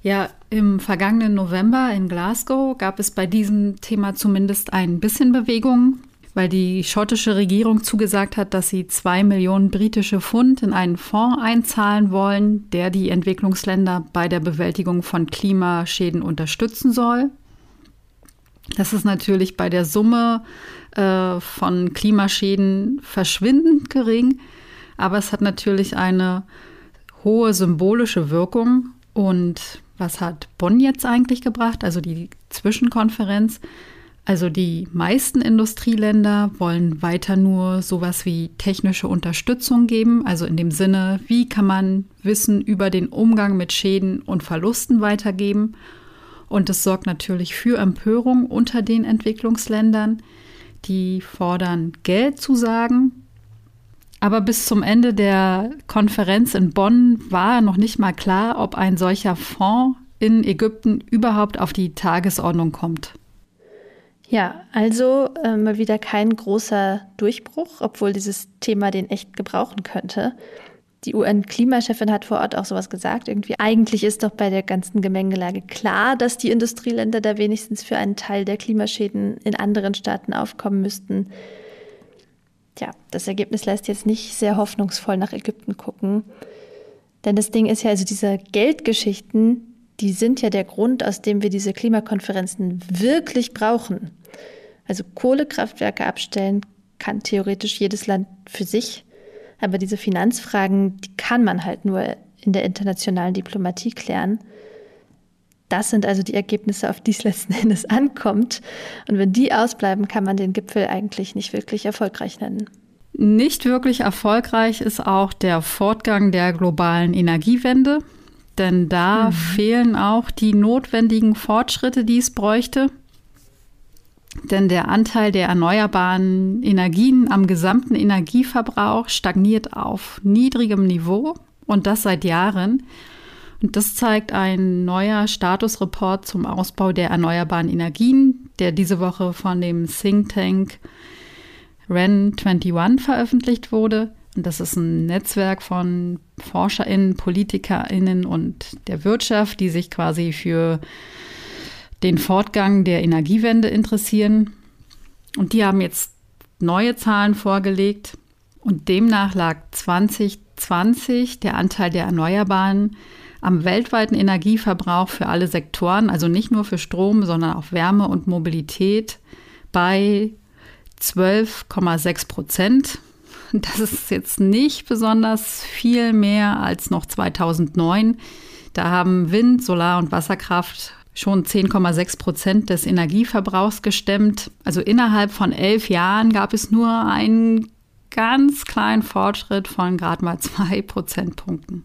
Ja, 0.02 0.30
im 0.50 0.78
vergangenen 0.80 1.34
November 1.34 1.92
in 1.92 2.08
Glasgow 2.08 2.76
gab 2.76 2.98
es 2.98 3.10
bei 3.10 3.26
diesem 3.26 3.80
Thema 3.80 4.14
zumindest 4.14 4.72
ein 4.72 5.00
bisschen 5.00 5.32
Bewegung 5.32 5.98
weil 6.34 6.48
die 6.48 6.84
schottische 6.84 7.36
Regierung 7.36 7.82
zugesagt 7.82 8.36
hat, 8.36 8.54
dass 8.54 8.68
sie 8.68 8.86
zwei 8.86 9.24
Millionen 9.24 9.70
britische 9.70 10.20
Pfund 10.20 10.62
in 10.62 10.72
einen 10.72 10.96
Fonds 10.96 11.38
einzahlen 11.40 12.10
wollen, 12.10 12.68
der 12.70 12.90
die 12.90 13.10
Entwicklungsländer 13.10 14.06
bei 14.12 14.28
der 14.28 14.40
Bewältigung 14.40 15.02
von 15.02 15.26
Klimaschäden 15.26 16.22
unterstützen 16.22 16.92
soll. 16.92 17.30
Das 18.76 18.92
ist 18.92 19.04
natürlich 19.04 19.56
bei 19.56 19.70
der 19.70 19.84
Summe 19.84 20.42
äh, 20.92 21.40
von 21.40 21.94
Klimaschäden 21.94 23.00
verschwindend 23.02 23.90
gering, 23.90 24.40
aber 24.96 25.18
es 25.18 25.32
hat 25.32 25.40
natürlich 25.40 25.96
eine 25.96 26.42
hohe 27.24 27.54
symbolische 27.54 28.30
Wirkung. 28.30 28.90
Und 29.14 29.82
was 29.96 30.20
hat 30.20 30.48
Bonn 30.58 30.80
jetzt 30.80 31.04
eigentlich 31.04 31.40
gebracht, 31.40 31.82
also 31.82 32.00
die 32.00 32.30
Zwischenkonferenz? 32.50 33.60
Also 34.28 34.50
die 34.50 34.86
meisten 34.92 35.40
Industrieländer 35.40 36.50
wollen 36.58 37.00
weiter 37.00 37.34
nur 37.34 37.80
sowas 37.80 38.26
wie 38.26 38.50
technische 38.58 39.08
Unterstützung 39.08 39.86
geben, 39.86 40.26
also 40.26 40.44
in 40.44 40.54
dem 40.54 40.70
Sinne, 40.70 41.20
wie 41.28 41.48
kann 41.48 41.64
man 41.64 42.04
Wissen 42.22 42.60
über 42.60 42.90
den 42.90 43.06
Umgang 43.06 43.56
mit 43.56 43.72
Schäden 43.72 44.20
und 44.20 44.42
Verlusten 44.42 45.00
weitergeben. 45.00 45.76
Und 46.46 46.68
es 46.68 46.82
sorgt 46.82 47.06
natürlich 47.06 47.54
für 47.54 47.78
Empörung 47.78 48.44
unter 48.44 48.82
den 48.82 49.06
Entwicklungsländern, 49.06 50.22
die 50.84 51.22
fordern 51.22 51.92
Geldzusagen. 52.02 53.24
Aber 54.20 54.42
bis 54.42 54.66
zum 54.66 54.82
Ende 54.82 55.14
der 55.14 55.70
Konferenz 55.86 56.54
in 56.54 56.72
Bonn 56.72 57.18
war 57.30 57.62
noch 57.62 57.78
nicht 57.78 57.98
mal 57.98 58.12
klar, 58.12 58.58
ob 58.58 58.74
ein 58.74 58.98
solcher 58.98 59.36
Fonds 59.36 59.98
in 60.18 60.44
Ägypten 60.44 61.02
überhaupt 61.10 61.58
auf 61.58 61.72
die 61.72 61.94
Tagesordnung 61.94 62.72
kommt. 62.72 63.14
Ja, 64.28 64.62
also 64.72 65.30
äh, 65.42 65.56
mal 65.56 65.78
wieder 65.78 65.98
kein 65.98 66.36
großer 66.36 67.00
Durchbruch, 67.16 67.80
obwohl 67.80 68.12
dieses 68.12 68.48
Thema 68.60 68.90
den 68.90 69.08
echt 69.08 69.34
gebrauchen 69.36 69.82
könnte. 69.82 70.34
die 71.04 71.14
UN-Klimachefin 71.14 72.10
hat 72.10 72.24
vor 72.24 72.40
Ort 72.40 72.56
auch 72.56 72.64
sowas 72.64 72.90
gesagt. 72.90 73.28
Irgendwie 73.28 73.54
eigentlich 73.58 74.04
ist 74.04 74.24
doch 74.24 74.30
bei 74.30 74.50
der 74.50 74.62
ganzen 74.64 75.00
Gemengelage 75.00 75.62
klar, 75.62 76.16
dass 76.16 76.36
die 76.36 76.50
Industrieländer 76.50 77.20
da 77.20 77.38
wenigstens 77.38 77.82
für 77.84 77.96
einen 77.96 78.16
Teil 78.16 78.44
der 78.44 78.56
Klimaschäden 78.56 79.38
in 79.44 79.54
anderen 79.54 79.94
Staaten 79.94 80.34
aufkommen 80.34 80.82
müssten. 80.82 81.28
Tja, 82.74 82.90
das 83.10 83.28
Ergebnis 83.28 83.64
lässt 83.64 83.88
jetzt 83.88 84.06
nicht 84.06 84.34
sehr 84.34 84.56
hoffnungsvoll 84.56 85.16
nach 85.16 85.32
Ägypten 85.32 85.76
gucken. 85.76 86.24
Denn 87.24 87.36
das 87.36 87.50
Ding 87.50 87.66
ist 87.66 87.82
ja, 87.84 87.90
also 87.90 88.04
diese 88.04 88.38
Geldgeschichten, 88.52 89.68
die 90.00 90.12
sind 90.12 90.42
ja 90.42 90.50
der 90.50 90.64
Grund, 90.64 91.04
aus 91.04 91.22
dem 91.22 91.42
wir 91.42 91.50
diese 91.50 91.72
Klimakonferenzen 91.72 92.80
wirklich 92.90 93.54
brauchen. 93.54 94.10
Also 94.86 95.04
Kohlekraftwerke 95.14 96.06
abstellen 96.06 96.62
kann 96.98 97.20
theoretisch 97.22 97.78
jedes 97.78 98.06
Land 98.06 98.26
für 98.48 98.64
sich. 98.64 99.04
Aber 99.60 99.78
diese 99.78 99.96
Finanzfragen, 99.96 100.96
die 100.98 101.16
kann 101.16 101.44
man 101.44 101.64
halt 101.64 101.84
nur 101.84 102.16
in 102.40 102.52
der 102.52 102.64
internationalen 102.64 103.34
Diplomatie 103.34 103.90
klären. 103.90 104.38
Das 105.68 105.90
sind 105.90 106.06
also 106.06 106.22
die 106.22 106.34
Ergebnisse, 106.34 106.88
auf 106.88 107.00
die 107.00 107.10
es 107.10 107.24
letzten 107.24 107.52
Endes 107.62 107.84
ankommt. 107.84 108.62
Und 109.08 109.18
wenn 109.18 109.32
die 109.32 109.52
ausbleiben, 109.52 110.08
kann 110.08 110.24
man 110.24 110.36
den 110.36 110.52
Gipfel 110.52 110.86
eigentlich 110.86 111.34
nicht 111.34 111.52
wirklich 111.52 111.86
erfolgreich 111.86 112.40
nennen. 112.40 112.68
Nicht 113.12 113.64
wirklich 113.64 114.00
erfolgreich 114.00 114.80
ist 114.80 115.04
auch 115.04 115.32
der 115.32 115.60
Fortgang 115.60 116.30
der 116.30 116.52
globalen 116.52 117.14
Energiewende, 117.14 117.98
denn 118.58 118.88
da 118.88 119.30
mhm. 119.30 119.32
fehlen 119.32 119.96
auch 119.96 120.30
die 120.30 120.54
notwendigen 120.54 121.34
Fortschritte, 121.34 122.04
die 122.04 122.18
es 122.18 122.30
bräuchte. 122.30 122.90
Denn 124.44 124.68
der 124.68 124.88
Anteil 124.88 125.32
der 125.32 125.48
erneuerbaren 125.48 126.62
Energien 126.62 127.30
am 127.30 127.46
gesamten 127.46 127.94
Energieverbrauch 127.94 129.08
stagniert 129.08 129.74
auf 129.74 130.20
niedrigem 130.22 130.86
Niveau 130.86 131.34
und 131.66 131.86
das 131.86 132.02
seit 132.02 132.24
Jahren. 132.24 132.82
Und 133.62 133.76
das 133.76 133.94
zeigt 133.94 134.32
ein 134.32 134.84
neuer 134.84 135.26
Statusreport 135.26 136.26
zum 136.26 136.46
Ausbau 136.46 136.92
der 136.92 137.10
erneuerbaren 137.10 137.68
Energien, 137.68 138.50
der 138.58 138.72
diese 138.72 139.00
Woche 139.00 139.32
von 139.32 139.60
dem 139.60 139.86
Think 139.86 140.28
Tank 140.30 140.78
REN 141.90 142.34
21 142.38 143.04
veröffentlicht 143.04 143.72
wurde. 143.72 144.12
Und 144.36 144.46
das 144.46 144.60
ist 144.60 144.76
ein 144.76 145.06
Netzwerk 145.06 145.62
von 145.62 146.20
ForscherInnen, 146.38 147.16
PolitikerInnen 147.16 148.24
und 148.24 148.76
der 148.86 149.04
Wirtschaft, 149.04 149.58
die 149.58 149.70
sich 149.70 149.90
quasi 149.90 150.32
für 150.32 150.80
den 152.02 152.18
Fortgang 152.18 152.84
der 152.84 153.02
Energiewende 153.02 153.68
interessieren. 153.68 154.52
Und 155.36 155.52
die 155.52 155.64
haben 155.64 155.80
jetzt 155.80 156.12
neue 156.60 156.96
Zahlen 156.96 157.34
vorgelegt. 157.34 158.16
Und 158.60 158.88
demnach 158.88 159.34
lag 159.34 159.58
2020 159.70 161.40
der 161.40 161.56
Anteil 161.56 161.90
der 161.90 162.04
Erneuerbaren 162.04 162.96
am 163.40 163.64
weltweiten 163.64 164.14
Energieverbrauch 164.14 165.08
für 165.08 165.26
alle 165.26 165.46
Sektoren, 165.46 166.10
also 166.10 166.26
nicht 166.26 166.50
nur 166.50 166.64
für 166.64 166.78
Strom, 166.78 167.24
sondern 167.24 167.52
auch 167.54 167.70
Wärme 167.70 168.08
und 168.08 168.26
Mobilität, 168.26 169.18
bei 169.70 170.30
12,6 171.00 172.28
Prozent. 172.28 172.98
Das 173.52 173.78
ist 173.78 174.10
jetzt 174.10 174.40
nicht 174.40 174.86
besonders 174.88 175.62
viel 175.62 176.12
mehr 176.12 176.60
als 176.60 176.90
noch 176.90 177.06
2009. 177.06 178.18
Da 178.74 178.90
haben 178.90 179.32
Wind, 179.32 179.64
Solar 179.64 179.98
und 179.98 180.12
Wasserkraft 180.12 180.92
schon 181.18 181.44
10,6 181.44 182.18
Prozent 182.18 182.70
des 182.70 182.86
Energieverbrauchs 182.86 183.82
gestemmt. 183.82 184.50
Also 184.64 184.80
innerhalb 184.80 185.32
von 185.32 185.52
elf 185.52 185.88
Jahren 185.88 186.32
gab 186.32 186.52
es 186.52 186.70
nur 186.70 186.88
einen 186.88 187.72
ganz 188.10 188.64
kleinen 188.64 189.02
Fortschritt 189.02 189.66
von 189.68 189.96
gerade 189.96 190.24
mal 190.24 190.38
zwei 190.38 190.80
Prozentpunkten. 190.82 191.84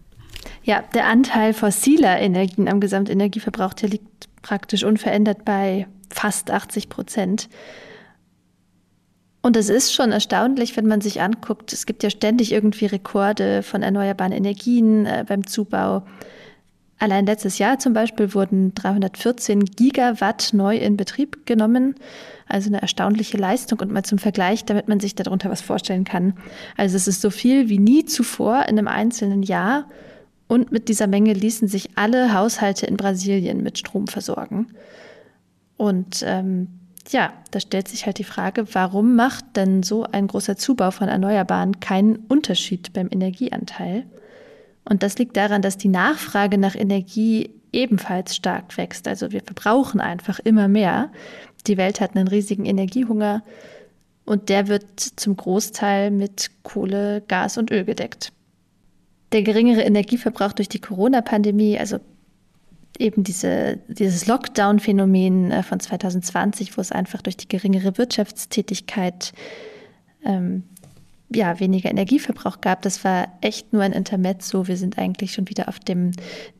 Ja, 0.62 0.82
der 0.94 1.06
Anteil 1.06 1.52
fossiler 1.52 2.20
Energien 2.20 2.68
am 2.68 2.80
Gesamtenergieverbrauch, 2.80 3.74
der 3.74 3.88
liegt 3.88 4.28
praktisch 4.42 4.84
unverändert 4.84 5.44
bei 5.44 5.88
fast 6.10 6.50
80 6.50 6.88
Prozent. 6.88 7.48
Und 9.42 9.56
es 9.56 9.68
ist 9.68 9.92
schon 9.92 10.12
erstaunlich, 10.12 10.76
wenn 10.76 10.86
man 10.86 11.00
sich 11.00 11.20
anguckt, 11.20 11.72
es 11.72 11.86
gibt 11.86 12.02
ja 12.02 12.08
ständig 12.08 12.52
irgendwie 12.52 12.86
Rekorde 12.86 13.62
von 13.62 13.82
erneuerbaren 13.82 14.32
Energien 14.32 15.06
äh, 15.06 15.24
beim 15.26 15.46
Zubau. 15.46 16.04
Allein 16.98 17.26
letztes 17.26 17.58
Jahr 17.58 17.78
zum 17.78 17.92
Beispiel 17.92 18.34
wurden 18.34 18.74
314 18.74 19.64
Gigawatt 19.64 20.50
neu 20.52 20.76
in 20.76 20.96
Betrieb 20.96 21.44
genommen. 21.46 21.96
Also 22.46 22.68
eine 22.68 22.82
erstaunliche 22.82 23.36
Leistung 23.36 23.80
und 23.80 23.90
mal 23.90 24.04
zum 24.04 24.18
Vergleich, 24.18 24.64
damit 24.64 24.88
man 24.88 25.00
sich 25.00 25.14
darunter 25.14 25.50
was 25.50 25.60
vorstellen 25.60 26.04
kann. 26.04 26.34
Also 26.76 26.96
es 26.96 27.08
ist 27.08 27.20
so 27.20 27.30
viel 27.30 27.68
wie 27.68 27.78
nie 27.78 28.04
zuvor 28.04 28.62
in 28.62 28.78
einem 28.78 28.88
einzelnen 28.88 29.42
Jahr. 29.42 29.88
Und 30.46 30.72
mit 30.72 30.88
dieser 30.88 31.06
Menge 31.06 31.32
ließen 31.32 31.68
sich 31.68 31.90
alle 31.96 32.34
Haushalte 32.34 32.86
in 32.86 32.96
Brasilien 32.96 33.62
mit 33.62 33.78
Strom 33.78 34.06
versorgen. 34.06 34.68
Und 35.76 36.22
ähm, 36.26 36.68
ja, 37.08 37.32
da 37.50 37.60
stellt 37.60 37.88
sich 37.88 38.06
halt 38.06 38.18
die 38.18 38.24
Frage, 38.24 38.66
warum 38.74 39.16
macht 39.16 39.56
denn 39.56 39.82
so 39.82 40.04
ein 40.04 40.26
großer 40.26 40.56
Zubau 40.56 40.90
von 40.90 41.08
Erneuerbaren 41.08 41.80
keinen 41.80 42.16
Unterschied 42.16 42.92
beim 42.92 43.08
Energieanteil? 43.10 44.06
Und 44.84 45.02
das 45.02 45.18
liegt 45.18 45.36
daran, 45.36 45.62
dass 45.62 45.78
die 45.78 45.88
Nachfrage 45.88 46.58
nach 46.58 46.74
Energie 46.74 47.50
ebenfalls 47.72 48.36
stark 48.36 48.76
wächst. 48.76 49.08
Also 49.08 49.32
wir 49.32 49.42
verbrauchen 49.42 50.00
einfach 50.00 50.38
immer 50.38 50.68
mehr. 50.68 51.10
Die 51.66 51.76
Welt 51.76 52.00
hat 52.00 52.14
einen 52.14 52.28
riesigen 52.28 52.66
Energiehunger 52.66 53.42
und 54.24 54.48
der 54.48 54.68
wird 54.68 55.00
zum 55.00 55.36
Großteil 55.36 56.10
mit 56.10 56.50
Kohle, 56.62 57.22
Gas 57.26 57.58
und 57.58 57.70
Öl 57.70 57.84
gedeckt. 57.84 58.32
Der 59.32 59.42
geringere 59.42 59.82
Energieverbrauch 59.82 60.52
durch 60.52 60.68
die 60.68 60.80
Corona-Pandemie, 60.80 61.78
also 61.78 61.98
eben 62.98 63.24
diese, 63.24 63.78
dieses 63.88 64.26
Lockdown-Phänomen 64.26 65.50
äh, 65.50 65.62
von 65.62 65.80
2020, 65.80 66.76
wo 66.76 66.80
es 66.80 66.92
einfach 66.92 67.22
durch 67.22 67.36
die 67.36 67.48
geringere 67.48 67.98
Wirtschaftstätigkeit 67.98 69.32
ähm, 70.24 70.62
ja, 71.32 71.58
weniger 71.60 71.90
Energieverbrauch 71.90 72.60
gab, 72.60 72.82
das 72.82 73.04
war 73.04 73.28
echt 73.40 73.72
nur 73.72 73.82
ein 73.82 73.92
Intermezzo. 73.92 74.68
Wir 74.68 74.76
sind 74.76 74.98
eigentlich 74.98 75.32
schon 75.32 75.48
wieder 75.48 75.68
auf 75.68 75.78
dem 75.78 76.12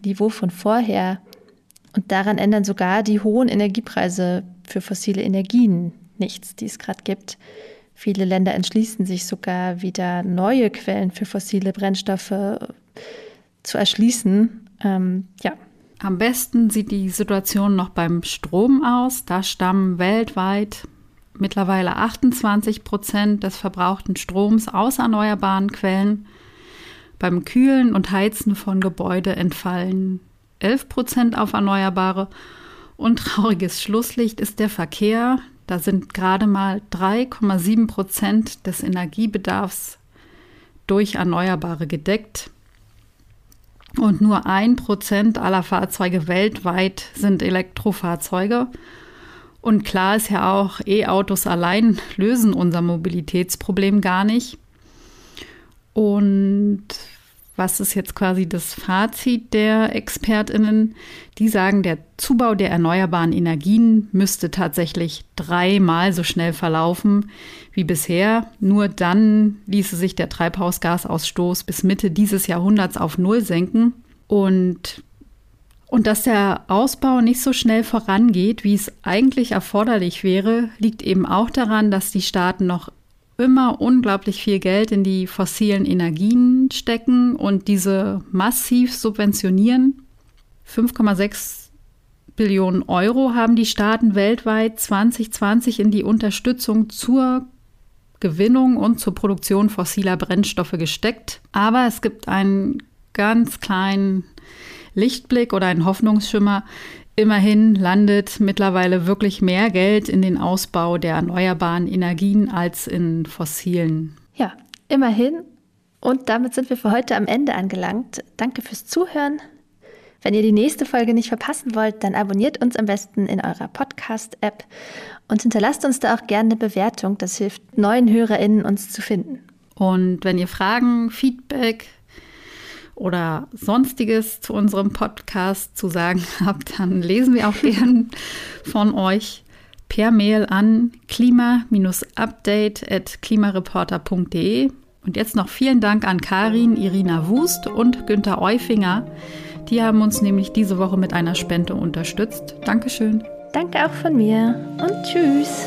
Niveau 0.04 0.28
von 0.28 0.50
vorher. 0.50 1.20
Und 1.94 2.10
daran 2.10 2.38
ändern 2.38 2.64
sogar 2.64 3.02
die 3.02 3.20
hohen 3.20 3.48
Energiepreise 3.48 4.42
für 4.66 4.80
fossile 4.80 5.22
Energien 5.22 5.92
nichts, 6.18 6.56
die 6.56 6.66
es 6.66 6.78
gerade 6.78 7.04
gibt. 7.04 7.38
Viele 7.94 8.24
Länder 8.24 8.54
entschließen 8.54 9.06
sich 9.06 9.26
sogar 9.26 9.82
wieder 9.82 10.22
neue 10.24 10.70
Quellen 10.70 11.12
für 11.12 11.26
fossile 11.26 11.72
Brennstoffe 11.72 12.58
zu 13.62 13.78
erschließen. 13.78 14.68
Ähm, 14.82 15.28
ja. 15.42 15.52
Am 16.00 16.18
besten 16.18 16.70
sieht 16.70 16.90
die 16.90 17.08
Situation 17.08 17.76
noch 17.76 17.90
beim 17.90 18.22
Strom 18.24 18.84
aus. 18.84 19.24
Da 19.24 19.42
stammen 19.42 19.98
weltweit 19.98 20.88
mittlerweile 21.38 21.96
28 21.96 22.84
Prozent 22.84 23.42
des 23.42 23.56
verbrauchten 23.56 24.16
Stroms 24.16 24.68
aus 24.68 24.98
erneuerbaren 24.98 25.70
Quellen. 25.72 26.26
Beim 27.18 27.44
Kühlen 27.44 27.94
und 27.94 28.10
Heizen 28.10 28.54
von 28.54 28.80
Gebäude 28.80 29.36
entfallen 29.36 30.20
11 30.60 30.88
Prozent 30.88 31.38
auf 31.38 31.52
Erneuerbare. 31.52 32.28
Und 32.96 33.18
trauriges 33.18 33.82
Schlusslicht 33.82 34.40
ist 34.40 34.58
der 34.58 34.68
Verkehr. 34.68 35.38
Da 35.66 35.78
sind 35.78 36.14
gerade 36.14 36.46
mal 36.46 36.82
3,7 36.92 37.86
Prozent 37.86 38.66
des 38.66 38.82
Energiebedarfs 38.82 39.98
durch 40.86 41.16
Erneuerbare 41.16 41.86
gedeckt. 41.86 42.50
Und 43.98 44.20
nur 44.20 44.46
ein 44.46 44.76
Prozent 44.76 45.38
aller 45.38 45.62
Fahrzeuge 45.62 46.26
weltweit 46.26 47.04
sind 47.14 47.42
Elektrofahrzeuge. 47.42 48.66
Und 49.64 49.82
klar 49.82 50.16
ist 50.16 50.28
ja 50.28 50.52
auch, 50.52 50.80
E-Autos 50.86 51.46
allein 51.46 51.98
lösen 52.18 52.52
unser 52.52 52.82
Mobilitätsproblem 52.82 54.02
gar 54.02 54.22
nicht. 54.22 54.58
Und 55.94 56.84
was 57.56 57.80
ist 57.80 57.94
jetzt 57.94 58.14
quasi 58.14 58.46
das 58.46 58.74
Fazit 58.74 59.54
der 59.54 59.96
Expertinnen? 59.96 60.96
Die 61.38 61.48
sagen, 61.48 61.82
der 61.82 61.96
Zubau 62.18 62.54
der 62.54 62.68
erneuerbaren 62.68 63.32
Energien 63.32 64.10
müsste 64.12 64.50
tatsächlich 64.50 65.24
dreimal 65.34 66.12
so 66.12 66.24
schnell 66.24 66.52
verlaufen 66.52 67.30
wie 67.72 67.84
bisher. 67.84 68.48
Nur 68.60 68.88
dann 68.88 69.56
ließe 69.64 69.96
sich 69.96 70.14
der 70.14 70.28
Treibhausgasausstoß 70.28 71.64
bis 71.64 71.84
Mitte 71.84 72.10
dieses 72.10 72.48
Jahrhunderts 72.48 72.98
auf 72.98 73.16
Null 73.16 73.40
senken. 73.40 73.94
Und 74.26 75.02
und 75.94 76.08
dass 76.08 76.24
der 76.24 76.64
Ausbau 76.66 77.20
nicht 77.20 77.40
so 77.40 77.52
schnell 77.52 77.84
vorangeht, 77.84 78.64
wie 78.64 78.74
es 78.74 78.90
eigentlich 79.04 79.52
erforderlich 79.52 80.24
wäre, 80.24 80.70
liegt 80.78 81.02
eben 81.02 81.24
auch 81.24 81.50
daran, 81.50 81.92
dass 81.92 82.10
die 82.10 82.20
Staaten 82.20 82.66
noch 82.66 82.90
immer 83.38 83.80
unglaublich 83.80 84.42
viel 84.42 84.58
Geld 84.58 84.90
in 84.90 85.04
die 85.04 85.28
fossilen 85.28 85.86
Energien 85.86 86.68
stecken 86.72 87.36
und 87.36 87.68
diese 87.68 88.22
massiv 88.32 88.92
subventionieren. 88.92 90.02
5,6 90.68 91.68
Billionen 92.34 92.82
Euro 92.88 93.34
haben 93.34 93.54
die 93.54 93.64
Staaten 93.64 94.16
weltweit 94.16 94.80
2020 94.80 95.78
in 95.78 95.92
die 95.92 96.02
Unterstützung 96.02 96.90
zur 96.90 97.46
Gewinnung 98.18 98.78
und 98.78 98.98
zur 98.98 99.14
Produktion 99.14 99.70
fossiler 99.70 100.16
Brennstoffe 100.16 100.72
gesteckt. 100.72 101.40
Aber 101.52 101.86
es 101.86 102.02
gibt 102.02 102.26
einen 102.26 102.82
ganz 103.12 103.60
kleinen 103.60 104.24
Lichtblick 104.94 105.52
oder 105.52 105.66
einen 105.66 105.84
Hoffnungsschimmer. 105.84 106.64
Immerhin 107.16 107.74
landet 107.74 108.40
mittlerweile 108.40 109.06
wirklich 109.06 109.40
mehr 109.40 109.70
Geld 109.70 110.08
in 110.08 110.22
den 110.22 110.36
Ausbau 110.36 110.98
der 110.98 111.14
erneuerbaren 111.14 111.86
Energien 111.86 112.50
als 112.50 112.86
in 112.86 113.26
fossilen. 113.26 114.16
Ja, 114.34 114.52
immerhin. 114.88 115.42
Und 116.00 116.28
damit 116.28 116.54
sind 116.54 116.68
wir 116.70 116.76
für 116.76 116.90
heute 116.90 117.16
am 117.16 117.26
Ende 117.26 117.54
angelangt. 117.54 118.24
Danke 118.36 118.62
fürs 118.62 118.86
Zuhören. 118.86 119.40
Wenn 120.24 120.34
ihr 120.34 120.42
die 120.42 120.52
nächste 120.52 120.86
Folge 120.86 121.14
nicht 121.14 121.28
verpassen 121.28 121.74
wollt, 121.74 122.02
dann 122.02 122.14
abonniert 122.14 122.62
uns 122.62 122.76
am 122.76 122.86
besten 122.86 123.26
in 123.26 123.40
eurer 123.40 123.68
Podcast-App 123.68 124.64
und 125.28 125.42
hinterlasst 125.42 125.84
uns 125.84 126.00
da 126.00 126.14
auch 126.14 126.26
gerne 126.26 126.50
eine 126.52 126.56
Bewertung. 126.56 127.18
Das 127.18 127.36
hilft 127.36 127.76
neuen 127.76 128.10
HörerInnen, 128.10 128.64
uns 128.64 128.90
zu 128.90 129.02
finden. 129.02 129.40
Und 129.74 130.24
wenn 130.24 130.38
ihr 130.38 130.48
Fragen, 130.48 131.10
Feedback, 131.10 131.86
oder 132.94 133.48
sonstiges 133.52 134.40
zu 134.40 134.52
unserem 134.54 134.92
Podcast 134.92 135.76
zu 135.76 135.88
sagen 135.88 136.22
habt, 136.44 136.78
dann 136.78 137.02
lesen 137.02 137.34
wir 137.34 137.48
auch 137.48 137.60
gern 137.60 138.10
von 138.64 138.94
euch 138.94 139.42
per 139.88 140.10
Mail 140.10 140.46
an 140.48 140.92
klima-update 141.08 142.90
at 142.90 143.22
klimareporter.de. 143.22 144.70
Und 145.06 145.16
jetzt 145.16 145.36
noch 145.36 145.48
vielen 145.48 145.80
Dank 145.80 146.06
an 146.06 146.20
Karin, 146.20 146.76
Irina 146.76 147.28
Wust 147.28 147.66
und 147.66 148.06
Günther 148.06 148.40
Eufinger. 148.40 149.06
Die 149.68 149.82
haben 149.82 150.02
uns 150.02 150.22
nämlich 150.22 150.52
diese 150.52 150.78
Woche 150.78 150.96
mit 150.96 151.12
einer 151.12 151.34
Spende 151.34 151.74
unterstützt. 151.74 152.54
Dankeschön. 152.64 153.22
Danke 153.52 153.86
auch 153.86 153.92
von 153.92 154.16
mir 154.16 154.54
und 154.78 155.04
tschüss. 155.04 155.66